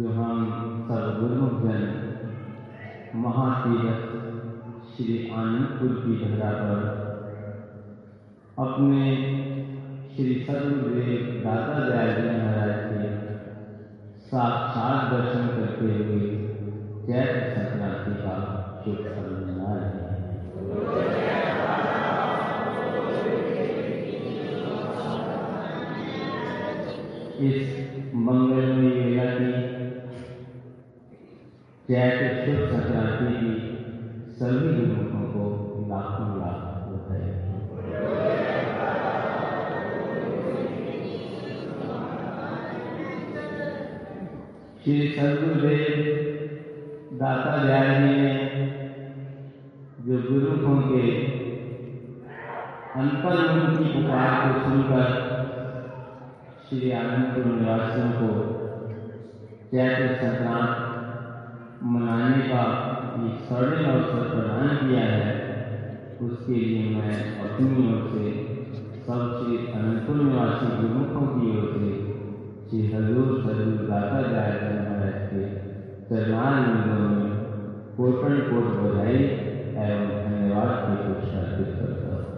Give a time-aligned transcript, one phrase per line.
[0.00, 0.44] जो हम
[0.88, 1.16] सब
[1.62, 1.82] जन
[3.22, 4.04] महातीरथ
[4.92, 6.78] श्री आनंदपुर की धरा पर
[8.64, 9.02] अपने
[10.14, 13.02] श्री सर्वदेव दादा दयाल जी महाराज के
[14.30, 16.22] साक्षात दर्शन करते हुए
[17.06, 18.34] चैत्र संक्रांति का
[18.84, 20.18] शुभ पर्व मना रहे हैं।
[27.50, 27.58] इस
[28.14, 28.49] मंगलमय
[31.90, 33.52] चैत्र शुभ संक्रांति की
[34.38, 35.46] सभी गुरुमुखों को
[35.88, 36.58] लाखों लाख
[36.90, 37.30] बधाई।
[44.84, 45.88] श्री सदगुरुदेव
[47.18, 48.34] दाता जी ने
[50.06, 51.08] जो गुरुमुखों के
[53.00, 55.10] अंतर्मुख की पुकार को सुनकर
[56.68, 58.30] श्री आनंदपुर निवासियों को
[59.72, 60.89] चैत्र संक्रांत
[61.82, 62.62] मनाने का
[63.16, 65.30] ये स्वर्णिम अवसर प्रदान किया है,
[66.20, 68.24] उसके लिए मैं अपनी ओर से
[69.06, 69.56] सब श्री
[70.24, 71.92] निवासी गुरुमुखों की ओर से
[72.70, 75.44] श्री हजूर सदगुरु दाता दयाल महाराज के
[76.10, 77.30] चरणान मिलों में
[77.96, 79.24] कोटन कोट बधाई
[79.86, 82.28] एवं धन्यवाद की पुष्ट अर्पित करता हूँ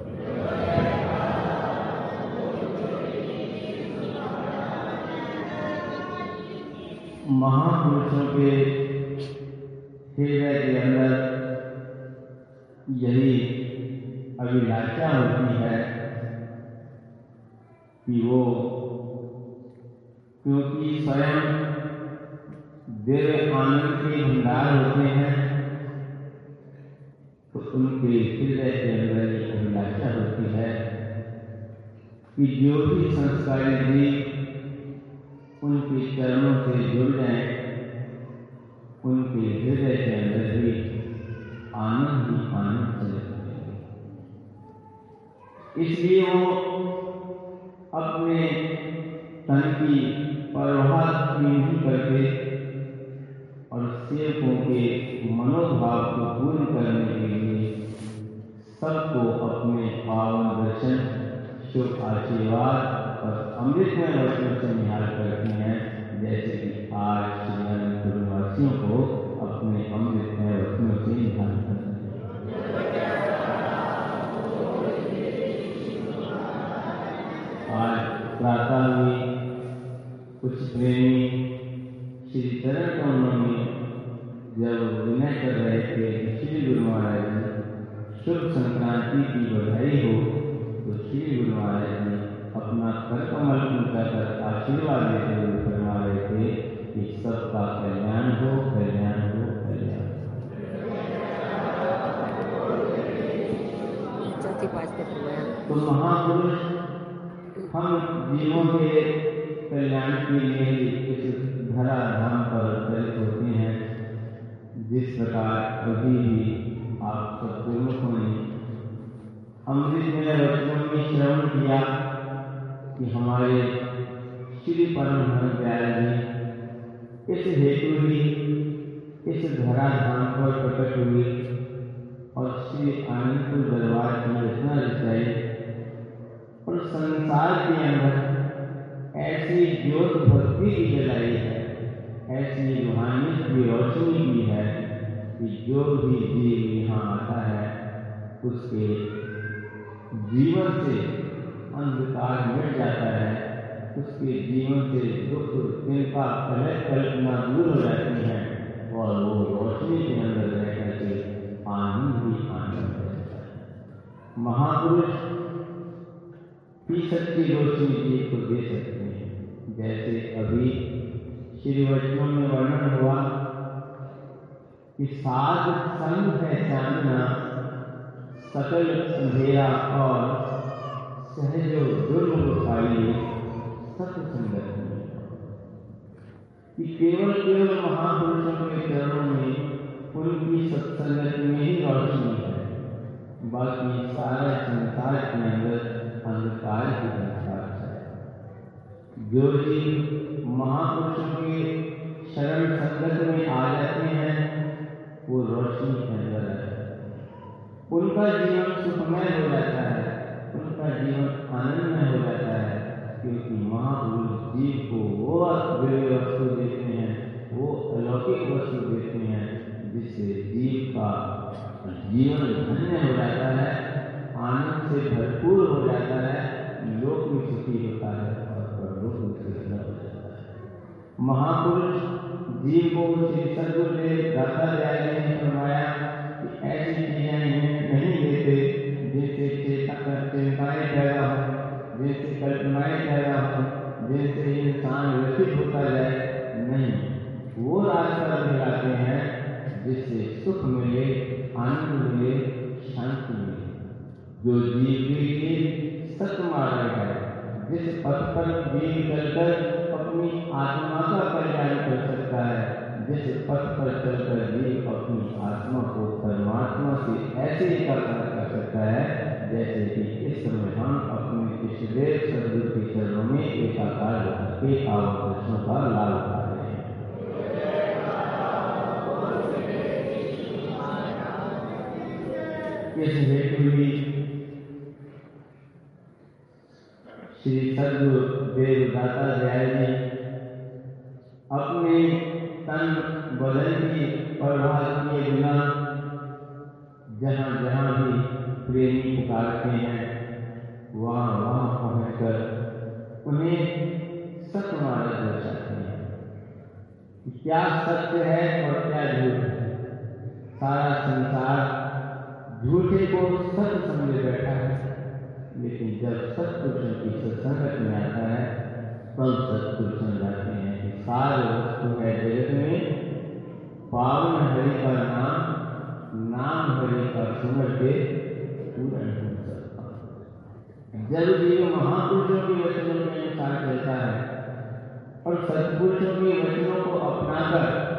[7.40, 8.81] महापुरुषों के
[10.18, 11.12] हृदय के अंदर
[12.88, 13.34] यही
[14.38, 15.78] अभिलाषा होती है
[18.06, 18.42] कि वो
[20.46, 21.42] क्योंकि स्वयं
[23.06, 25.32] दिव्य आनंद के भंडार होते हैं
[27.54, 30.70] तो उनके हृदय के अंदर ये अभिलाषा होती है
[32.38, 34.28] कि जो भी संस्कारी जीव
[35.66, 37.61] उनके चरणों से जुड़ जाए।
[39.04, 40.72] उनके हृदय के अंदर भी
[41.76, 43.20] आनंद ही आनंद चले
[45.82, 46.42] इसलिए वो
[48.00, 48.38] अपने
[49.48, 49.96] तन की
[50.54, 51.08] परवाह
[51.40, 52.22] नहीं करते
[53.72, 54.82] और सेवकों के
[55.30, 57.64] मनोभाव को पूर्ण करने के लिए
[58.80, 60.96] सबको अपने पावन दर्शन,
[61.72, 62.78] शुभ आशीर्वाद
[63.24, 65.76] और अमृतमय वचनों से निहार करती हैं,
[66.22, 66.70] जैसे कि
[67.02, 67.58] आज श्री
[68.52, 68.96] निवासियों को
[69.44, 72.10] अपने अमृतमय वचनों से निहार करते हैं।
[77.72, 78.00] आज
[78.38, 79.14] प्रातः में
[80.42, 81.14] कुछ प्रेमी
[82.32, 83.56] श्री चरण कमलों में
[84.58, 87.46] जब विनय कर रहे थे श्री गुरु महाराज जी,
[88.24, 90.12] शुभ संक्रांति की बधाई हो
[90.82, 92.20] तो श्री गुरु महाराज जी
[92.60, 98.50] अपना कर कमल उनका कर आशीर्वाद देते हुए फरमा रहे थे कि सबका कल्याण हो
[98.70, 100.10] कल्याण हो कल्याण
[105.68, 106.58] तो महापुरुष
[107.74, 107.86] हम
[108.32, 109.02] जीवों के
[109.70, 110.66] कल्याण के लिए
[111.12, 111.36] इस
[111.70, 113.74] धरा धाम पर प्रेरित होते हैं।
[114.90, 118.32] जिस प्रकार अभी भी आप सब गुरुमुखों ने
[119.68, 121.80] अमृत में वचनों में श्रवण किया
[122.98, 123.62] कि हमारे
[124.64, 125.22] श्री परम
[125.58, 126.31] दयाल जी
[127.32, 128.18] इस हेतु ही,
[129.26, 131.24] इस धरा धाम पर प्रकट हुए
[132.36, 135.24] और श्री आनंदपुर दरबार की रचना रचाई।
[136.68, 141.58] और संसार के अंदर ऐसी ज्योत भक्ति की जलाई है,
[142.30, 144.66] ऐसी रूहानियत की रोशनी की है
[145.38, 147.72] कि जो भी जीव यहाँ आता है,
[148.44, 148.88] उसके
[150.36, 150.98] जीवन से
[151.74, 153.51] अंधकार मिट जाता है।
[153.98, 155.50] उसके जीवन से दुख
[155.86, 158.62] चिंता कलह, कल्पना दूर हो जाती है
[158.96, 161.32] और वो रोशनी के अंदर रह करके
[161.70, 163.72] आनंद ही आनंद रहता है।
[164.38, 165.10] महापुरुष
[166.90, 169.22] ही सच्ची रोशनी जीव को दे सकते हैं।
[169.76, 170.68] जैसे अभी
[171.62, 173.14] श्री वचनों में वर्णन हुआ
[174.98, 177.34] कि साध संग है चांदना,
[178.54, 180.42] सकल अंधेरा और
[181.36, 183.31] सहजो दुर्लभ
[184.02, 185.08] पाइए सत्संगत में
[186.76, 189.78] कि केवल केवल महापुरुषों के चरणों में
[190.12, 192.52] उनकी सत्संगत में ही रोशनी है।
[193.50, 195.78] बाकी सारा संसार के अंदर
[196.26, 198.12] अंधकार ही अंधकार है।
[199.30, 201.90] जो जीव महापुरुषों के
[202.34, 204.62] शरण संगत में आ जाते हैं,
[205.28, 206.92] वो रोशनी के अंदर हैं।
[207.92, 210.22] उनका जीवन सुखमय हो जाता है,
[210.54, 212.91] उनका जीवन आनंदमय हो जाता है।
[213.22, 215.40] क्योंकि माँ उस जीव को वो
[216.12, 217.10] वस्तु देते हैं
[217.52, 219.44] वो अलौकिक वस्तु देते हैं
[219.92, 221.10] जिससे जीव का
[222.06, 223.70] जीवन धन्य हो जाता है
[224.42, 226.40] आनंद से भरपूर हो जाता है
[226.96, 230.42] लोक में सुखी होता है और परलोक में सुखी हो जाता है
[231.22, 231.98] महापुरुष
[232.62, 235.84] जीव को श्री सदगुरु ने दाता न्याय ने फरमाया
[236.38, 238.11] कि ऐसी चीज़ें नहीं
[249.86, 251.04] जिससे सुख मिले,
[251.58, 252.34] आनंद मिले,
[252.92, 253.72] शांति मिले।
[254.44, 257.32] जो जीव के लिए सत्य मार्ग है,
[257.70, 259.50] जिस पथ पर जीव चलकर
[259.98, 266.06] अपनी आत्मा का कल्याण कर सकता है, जिस पथ पर चलकर जीव अपनी आत्मा को
[266.22, 272.70] परमात्मा से ऐसे एकाकार कर सकता है, जैसे कि इस समय हम अपने इष्टदेव सदगुरु
[272.70, 276.41] के चरणों में एकाकार होकर के आवश्यों का लाभ उठा
[283.02, 283.84] इस हेतु भी
[287.36, 287.62] श्री
[289.38, 289.88] दयाल जी
[291.50, 291.94] अपने
[292.68, 292.94] तन
[293.84, 294.04] की
[294.40, 295.54] परवाह किए बिना
[297.08, 298.14] जहाँ जहाँ भी
[298.68, 300.00] प्रेमी पुकारते हैं
[300.94, 301.66] वहाँ वहाँ
[303.26, 303.66] उन्हें
[304.54, 306.00] सत्य मार्ग दर्शाते हैं
[307.44, 309.60] क्या सत्य है और क्या झूठ है
[310.60, 311.81] सारा संसार
[312.66, 314.92] झूठे को सत्य समझे बैठा है।
[315.62, 318.72] लेकिन जब सत्पुरुषों की सत्संगत में आता है,
[319.18, 323.02] तब सत्पुरुष समझाते हैं कि सार वस्तु है जगत में।
[323.92, 325.62] पावन हरि का नाम
[326.14, 327.92] नाम हरि का सुमर के
[328.56, 329.82] पूर्ण हो सकता।
[331.10, 334.28] जब जीव महापुरुषों के वचनों में अनुसार चलता है
[335.26, 337.92] और सत्पुरुषों के वचनों को अपनाकर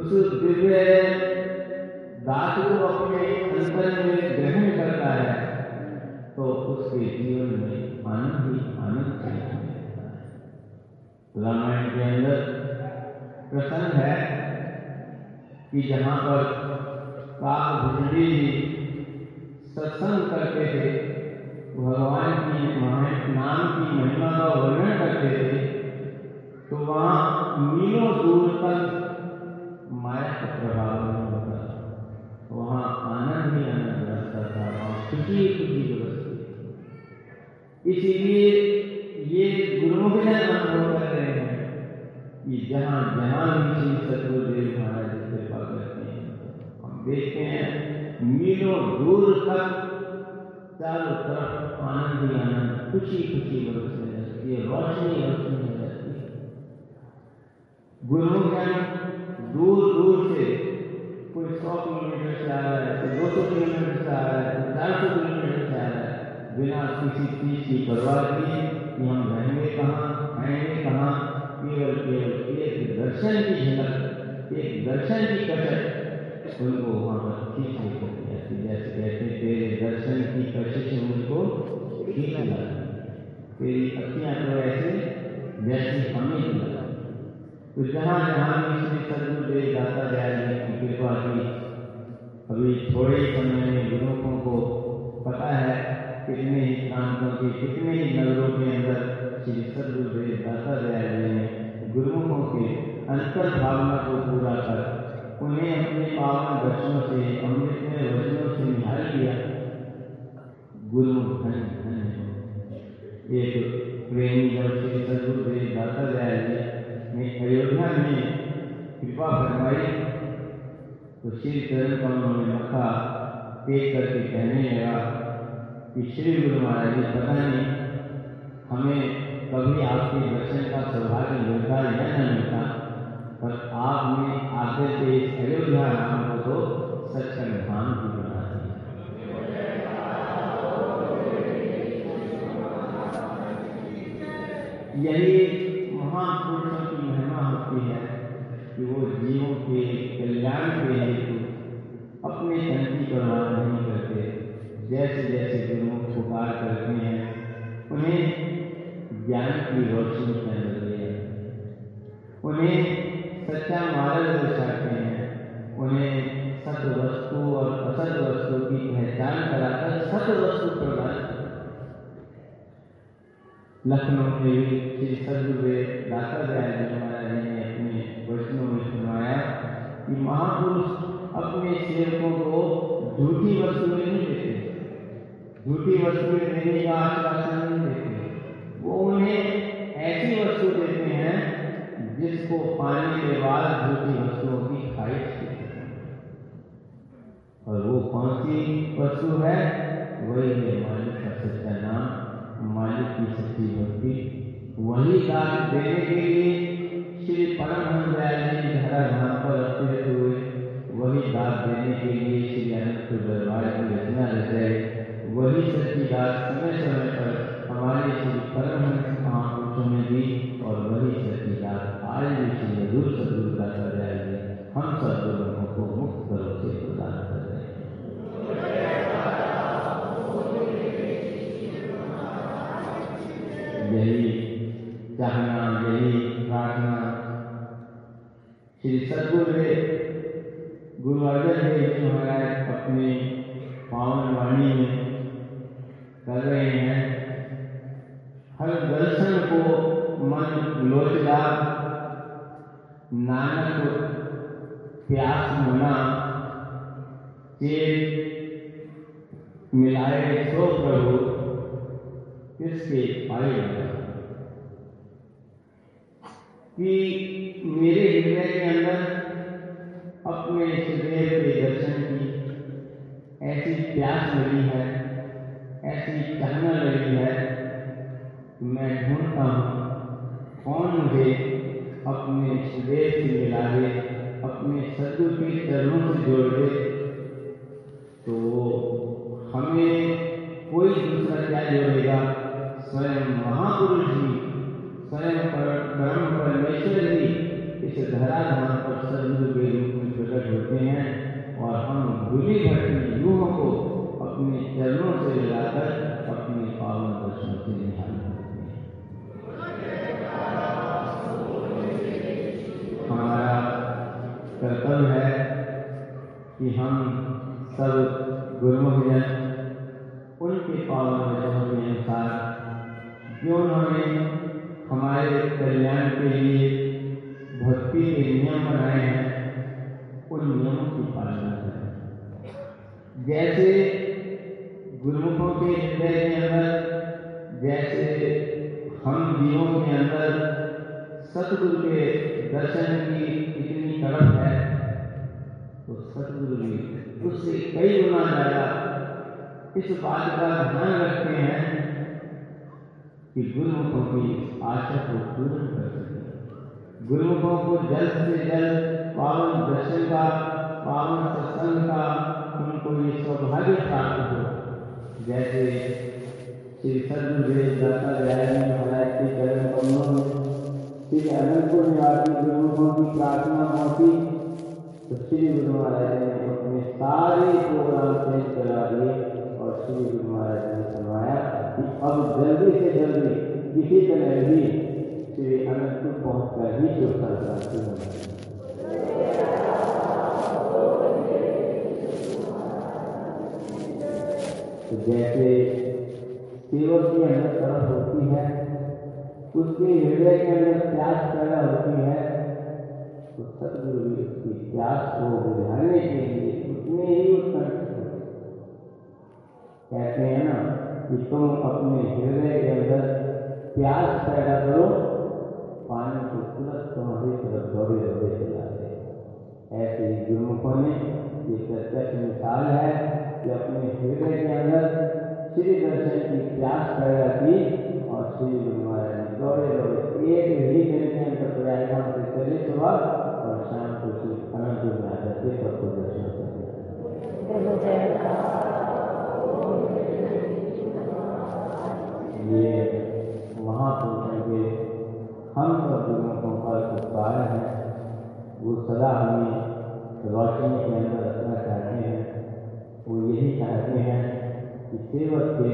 [0.00, 0.12] उस
[0.42, 1.35] दिव्य
[2.26, 3.24] दास को अपने
[3.54, 5.34] अंतर में ग्रहण करता है
[6.36, 7.74] तो उसके जीवन में
[8.06, 9.26] आनंद ही आनंद
[11.34, 12.40] रामायण के अंदर
[13.52, 14.16] प्रसंग है
[15.72, 16.44] कि जहाँ पर
[17.42, 18.48] काकभुजड़ी जी
[19.76, 20.88] सत्संग करते थे,
[21.78, 22.60] भगवान की
[23.36, 25.56] नाम की महिमा का वर्णन करते थे
[26.72, 28.86] तो वहाँ मीलों दूर तक
[30.06, 31.05] माया का प्रभाव
[35.26, 36.34] खुशी खुशी बरसती
[37.90, 38.50] इसीलिए
[39.28, 39.46] ये
[39.80, 41.54] गुरुमुख जन अनुभव कर रहे हैं
[42.44, 46.22] कि जहाँ जहाँ भी श्री सतगुरुदेव महाराज कृपा करते हैं,
[46.82, 47.66] हम देखते हैं,
[48.26, 49.64] मीलों दूर तक
[50.80, 56.26] चारों तरफ़ आनंद ही आनंद, खुशी खुशी बरसने लगती है, रोशनी रोशनी हो। जाती है
[58.04, 58.54] गुरुमुख
[59.52, 60.44] दूर दूर से
[61.34, 63.15] कोई सौ किलोमीटर से आ रहा है
[66.56, 68.60] बिना किसी चीज़ की परवाह किए
[68.96, 71.12] कि हम रहेंगे कहाँ खाएँगे कहाँ?
[71.62, 78.14] केवल केवल एक दर्शन की झलक एक दर्शन की कटक उनको वहाँ पर खींच लेकर
[78.24, 81.46] जाती जैसे कहते तेरे दर्शन की कशिश मुझको
[82.06, 82.84] खींच लाती
[83.60, 84.98] तेरी अखियाँ तो ऐसे,
[85.60, 86.82] जैसे हमें लगा।
[87.76, 91.40] तो जहाँ जहाँ भी श्री सदगुरुदेव दाता दयाल जी की कृपा की,
[92.50, 94.60] अभी थोड़े समय में गुरुओं को
[96.36, 98.98] कितने ही प्रांतों के, कितने ही नगरों के अंदर
[99.44, 101.44] श्री सदगुरुदेव दाता दयाल जी ने,
[101.94, 102.66] गुरुमुखों के
[103.08, 104.82] अंतर भावना को पूरा कर,
[105.42, 109.34] उन्हें अपने पावन दर्शनों से अमृतमय वचनों से निहाल किया।
[110.92, 112.06] गुरुमुख धन धन्य
[113.40, 113.52] एक
[114.10, 116.60] प्रेमी जब श्री सदगुरुदेव दाता दयाल जी
[117.18, 118.16] ने अयोध्या में
[119.00, 119.86] कृपा फरमाई
[121.22, 122.88] तो श्री चरण कमलों में मक्का
[123.66, 125.15] टेक करके कहने लगा
[125.96, 127.60] कि श्री गुरु महाराज जी पता नहीं।
[128.70, 128.98] हमें
[129.52, 132.58] कभी आपके दर्शन का सौभाग्य मिलता या न मिलता,
[133.40, 133.52] पर
[133.84, 136.56] आपने आते से इस अयोध्या नाम को तो
[137.14, 138.74] सच का धाम भी बना दिया
[145.06, 145.34] यही
[145.94, 148.00] महापुरुषों की महिमा होती है
[148.76, 149.80] कि वो जीवों के
[150.18, 151.36] कल्याण के हेतु
[152.30, 154.20] अपने तन की परवाह नहीं करते।
[154.90, 155.85] जैसे जैसे गुरुओं
[156.16, 157.16] पुकार करते हैं,
[157.90, 158.20] उन्हें
[159.26, 160.96] ज्ञान की रोशनी में बदले
[162.44, 162.74] उन्हें
[163.46, 166.12] सच्चा मार्ग दर्शाते हैं, उन्हें
[166.64, 171.24] सत वस्तु और असत वस्तु की पहचान कराकर सत वस्तु प्रदान
[173.86, 177.98] लखनऊ में भी श्री सदगुरुदेव दाता दयाल जी महाराज जी ने अपने
[178.30, 179.36] वचनों में सुनाया
[180.06, 180.86] कि महापुरुष
[181.42, 182.62] अपने सेवकों को
[183.18, 184.55] झूठी वस्तुएँ नहीं देते।
[185.66, 189.38] झूठी वस्तुएँ देने का आश्वासन नहीं देते वो उन्हें
[190.00, 191.36] ऐसी वस्तु देते हैं
[192.16, 195.32] जिसको पाने के बाद झूठी वस्तुओं की ख्वाहिश
[197.68, 198.58] और वो कौन सी
[198.98, 199.56] वस्तु है?
[200.28, 204.12] वही है मालिक का सच्चा नाम मालिक की सच्ची भक्ति
[204.78, 206.52] वही दान देने के लिए
[207.26, 210.36] श्री परमहंस दयाल जी धरा धाम पर अवतरित हुए,
[211.00, 216.72] वही दान देने के लिए श्री अनंत दरबार की रचना रचाई वही सच्ची दात समय
[216.78, 217.30] समय पर
[217.70, 220.22] हमारे श्री परमहंस महापुरुषों ने दी
[220.66, 224.36] और वही सच्ची दात आज भी श्री हजूर सदगुरु दाता दयाल जी
[224.74, 227.74] हम सब लोगों को मुक्त करो से प्रदान कर रहे हैं।
[233.94, 234.22] यही
[235.18, 236.12] चाहना, यही
[236.44, 236.96] प्रार्थना
[238.82, 239.80] श्री सदगुरुदेव
[241.04, 243.10] गुरु अर्जन देव जी महाराज अपनी
[243.90, 245.05] पावन वाणी में
[250.86, 251.38] मन लोचदा
[253.12, 253.78] नानक
[255.08, 255.92] प्यास मना
[257.62, 258.14] चेत
[259.74, 261.16] मिलाए सो प्रभु
[262.58, 263.54] किसके पाए
[266.78, 266.94] कि
[267.64, 268.98] मेरे हृदय के अंदर
[270.32, 272.26] अपने सुदेव के दर्शन की
[273.50, 274.84] ऐसी प्यास लगी है,
[275.84, 277.32] ऐसी चाहना लगी है,
[278.62, 279.75] मैं ढूंढता हूँ
[280.66, 281.26] कौन मुझे
[282.06, 283.90] अपने सुदेव से मिला दे
[284.44, 286.66] अपने सदगुरु के चरणों से जोड़ दे
[288.24, 288.38] तो
[289.52, 289.92] हमें
[290.72, 292.16] कोई दूसरा क्या जोड़ेगा?
[292.88, 294.32] स्वयं महापुरुष जी
[295.10, 297.28] स्वयं ब्रह्म परमेश्वर जी
[297.88, 301.04] इस धराधाम पर सदगुरु के रूप में प्रकट होते हैं
[301.58, 303.70] और हम भूली भटकी रूहों को
[304.26, 305.94] अपने चरणों से मिलाकर
[306.34, 308.45] अपने पावन दर्शन से निहाल करते
[316.58, 316.92] कि हम
[317.70, 319.24] सब गुरुमुख जन
[320.40, 322.28] उनके पावन वचनों के अनुसार
[323.44, 324.04] जो उन्होंने
[324.90, 326.68] हमारे कल्याण के लिए
[327.62, 333.72] भक्ति के नियम बनाए हैं, उन नियमों की पालना करें। जैसे
[335.04, 336.66] गुरुमुखों के हृदय के अंदर,
[337.62, 338.06] जैसे
[339.04, 340.56] हम जीवों के अंदर
[341.34, 342.06] सतगुरु के
[342.52, 344.75] दर्शन की इतनी तड़प है
[346.16, 346.68] सतगुरु भी
[347.28, 348.60] उससे कई गुना ज़्यादा।
[349.76, 351.58] इस बात का ध्यान रखते हैं
[353.34, 354.22] कि गुरुमुखों की
[354.66, 356.20] आशा को पूर्ण कर सके।
[357.06, 358.78] गुरुमुखों को जल्द से जल्द
[359.16, 360.22] पावन दर्शन का,
[360.86, 362.00] पावन सत्संग का
[362.60, 364.40] उनको ये सौभाग्य प्राप्त हो।
[365.26, 365.60] जैसे
[366.78, 370.24] श्री सदगुरुदेव दाता दयाली महाराज के चरण कमलों में
[371.10, 374.10] श्री अनंतपुर निवासी गुरुमुखों की प्रार्थना पहुँची
[375.06, 379.12] श्री गुरु महाराज ने अपने सारे प्रोग्राम चेंज करा दिए
[379.56, 381.36] और श्री गुरु महाराज ने फरमाया
[381.76, 383.34] कि अब जल्दी से जल्दी
[383.74, 384.62] किसी तरह भी
[385.36, 387.46] श्री अनंतपुर पहुँच कर ही शुभ मनाएँ
[394.88, 395.48] तो जैसे
[396.70, 398.44] सेवक की अंदर तरफ़ होती है,
[399.56, 402.35] उसके हृदय के अंदर प्यास पैदा होती है
[403.36, 407.82] तो सदगुरु भी उसकी प्यास को बुझाने के लिए उतने ही उत्कंठ
[409.90, 410.54] कहते हैं ना
[411.08, 413.02] कि तुम अपने हृदय के अंदर
[413.76, 414.86] प्यास पैदा करो
[415.88, 420.94] पानी को तुरंत तुम्हारी तरफ़ दौड़े दौड़े चला जाए ऐसे ही गुरुमुखों ने
[421.46, 422.90] ये प्रत्यक्ष मिसाल है
[423.44, 424.88] कि अपने हृदय के अंदर
[425.56, 427.58] श्री दर्शन की प्यास पैदा की
[428.08, 430.00] और श्री गुरु महाराज ने दौड़े दौड़े
[430.32, 432.98] एक ही दिन के अंदर प्रयागराम से चले सुबह
[433.68, 436.64] शाम को श्री अनंतपुर में आ जाते सबको दर्शन करते
[442.48, 442.68] ये
[443.66, 444.58] महापुरुषों के
[445.56, 447.62] हम सब गुरुमुखों का उपकार है।
[448.60, 449.56] वो सदा हमें
[450.34, 452.20] रोशनी के अंदर रखना चाहते हैं
[453.08, 454.20] वो यही चाहते हैं
[454.90, 455.72] कि सेवक के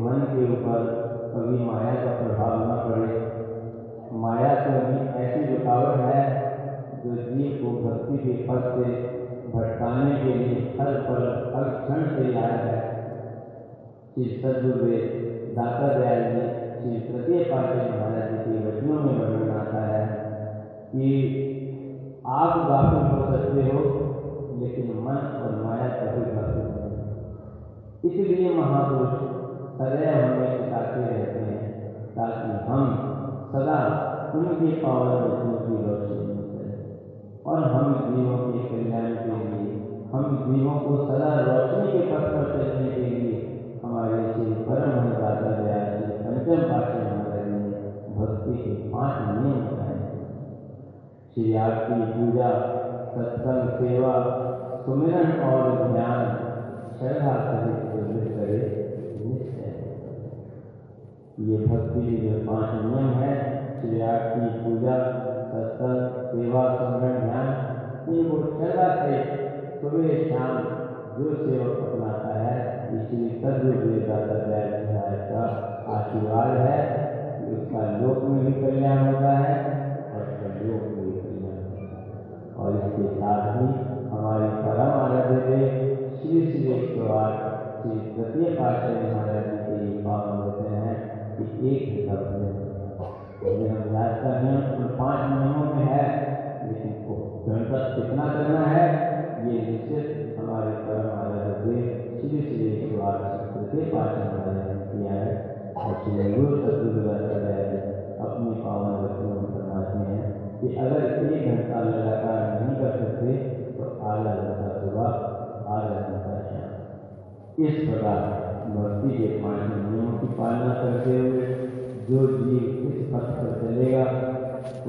[0.00, 0.80] मन के ऊपर
[1.34, 3.16] कभी माया का प्रभाव न पड़े।
[4.24, 4.72] माया तो
[5.20, 6.20] ऐसी रुकावट है
[7.04, 8.86] जो जीव को भक्ति के पद से
[9.54, 12.78] भटकाने के लिए हर पल, हर क्षण तैयार है।
[14.14, 15.02] श्री सदगुरुदेव
[15.56, 16.44] दाता दयाल जी,
[16.74, 20.04] श्री तृतीय पाठक महाराज जी के वचनों में वर्णन आता है
[20.90, 21.06] कि
[22.38, 23.80] आप गाफिल हो सकते हो,
[24.60, 26.92] लेकिन मन और माया कभी गाफिल नहीं
[28.08, 29.14] इसलिए महापुरुष
[29.76, 31.62] सदैव हमें सिखाते रहते हैं,
[32.16, 32.82] ताकि हम
[33.52, 33.78] सदा
[34.34, 36.33] उनके पावन वचनों की रोशनी
[37.46, 39.72] और हम जीवों के कल्याण के लिए।
[40.12, 43.34] हम जीवों को सदा रोशनी के पथ पर चलने के लिए
[43.82, 47.68] हमारे श्री परम दादा दया श्री पंचम पाठी महाराज ने
[48.16, 50.04] भक्ति के पाँच नियम बताए।
[51.34, 52.50] श्री आरती पूजा,
[53.16, 54.14] सत्संग, सेवा,
[54.86, 56.26] सुमिरन और ध्यान
[56.98, 58.83] श्रद्धा सहित करे।
[69.80, 70.58] सुबह शाम
[71.16, 72.56] जो सेवक अपनाता है।
[72.96, 75.44] इसलिए सदगुरु दाता दयाल का
[75.94, 76.78] आशीर्वाद है
[77.54, 79.54] उसका लोक में भी कल्याण होता है
[80.14, 80.22] और
[80.64, 82.12] लोक में भी कल्याण होता है।
[82.56, 83.68] और इसके साथ ही
[84.10, 85.68] हमारे परम आराध्य देव
[86.18, 87.40] श्री श्री एक सौ आठ
[87.78, 90.94] श्री तृतीय पाठशाही महाराज जी के ये पावन होते हैं
[91.36, 92.32] कि एक ही शब्द
[93.70, 96.04] हम याद कर रहे हैं तो पाँच नियमों में है।
[96.62, 96.92] लेकिन
[97.46, 98.84] गणतंत्र कितना करना है?
[99.44, 101.72] ये निश्चित हमारे परम आराध्य
[102.20, 103.16] श्री श्री शिवार
[103.72, 105.32] के पाठ हमारे किया है
[105.76, 107.82] और श्री गुरु सतगुरुदाचार्य
[108.20, 113.36] अपनी पावन वचनों में फरमाते हैं कि अगर एक घंटा लगातार नहीं कर सकते
[113.76, 115.06] तो आधा घंटा सुबह
[115.74, 118.18] आधा घंटा शाम इस प्रकार
[118.74, 121.46] भक्ति के पाँच नियमों की पालना करते हुए
[122.08, 124.04] जो जीव इस पथ पर चलेगा,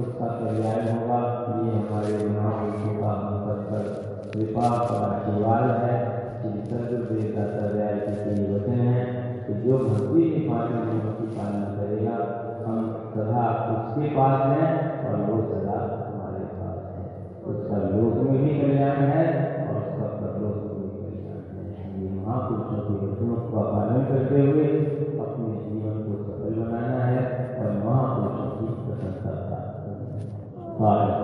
[0.01, 1.21] उसका कल्याण होगा,
[1.63, 5.91] ये हमारे महापुरुषों का हम पर कृपा का दीवार है
[6.39, 9.03] श्री सदगुरुदेव दत्ताध्याय के श्री वचन है
[9.45, 12.17] कि जो भक्ति के पास में नियमों की पालना करेगा,
[12.65, 12.81] हम
[13.13, 14.67] सदा उसके पास हैं
[15.05, 17.05] और वो सदा हमारे पास है।
[17.51, 19.23] उसका लोक में भी कल्याण है
[19.63, 24.67] और उसका परलोक में भी कल्याण है। महापुरुषों के वचनों का पालन करते हुए
[25.25, 27.21] अपने जीवन को सफल बनाना है
[27.59, 31.23] और महापुरुषों की प्रशंसा प्राप्त करना है।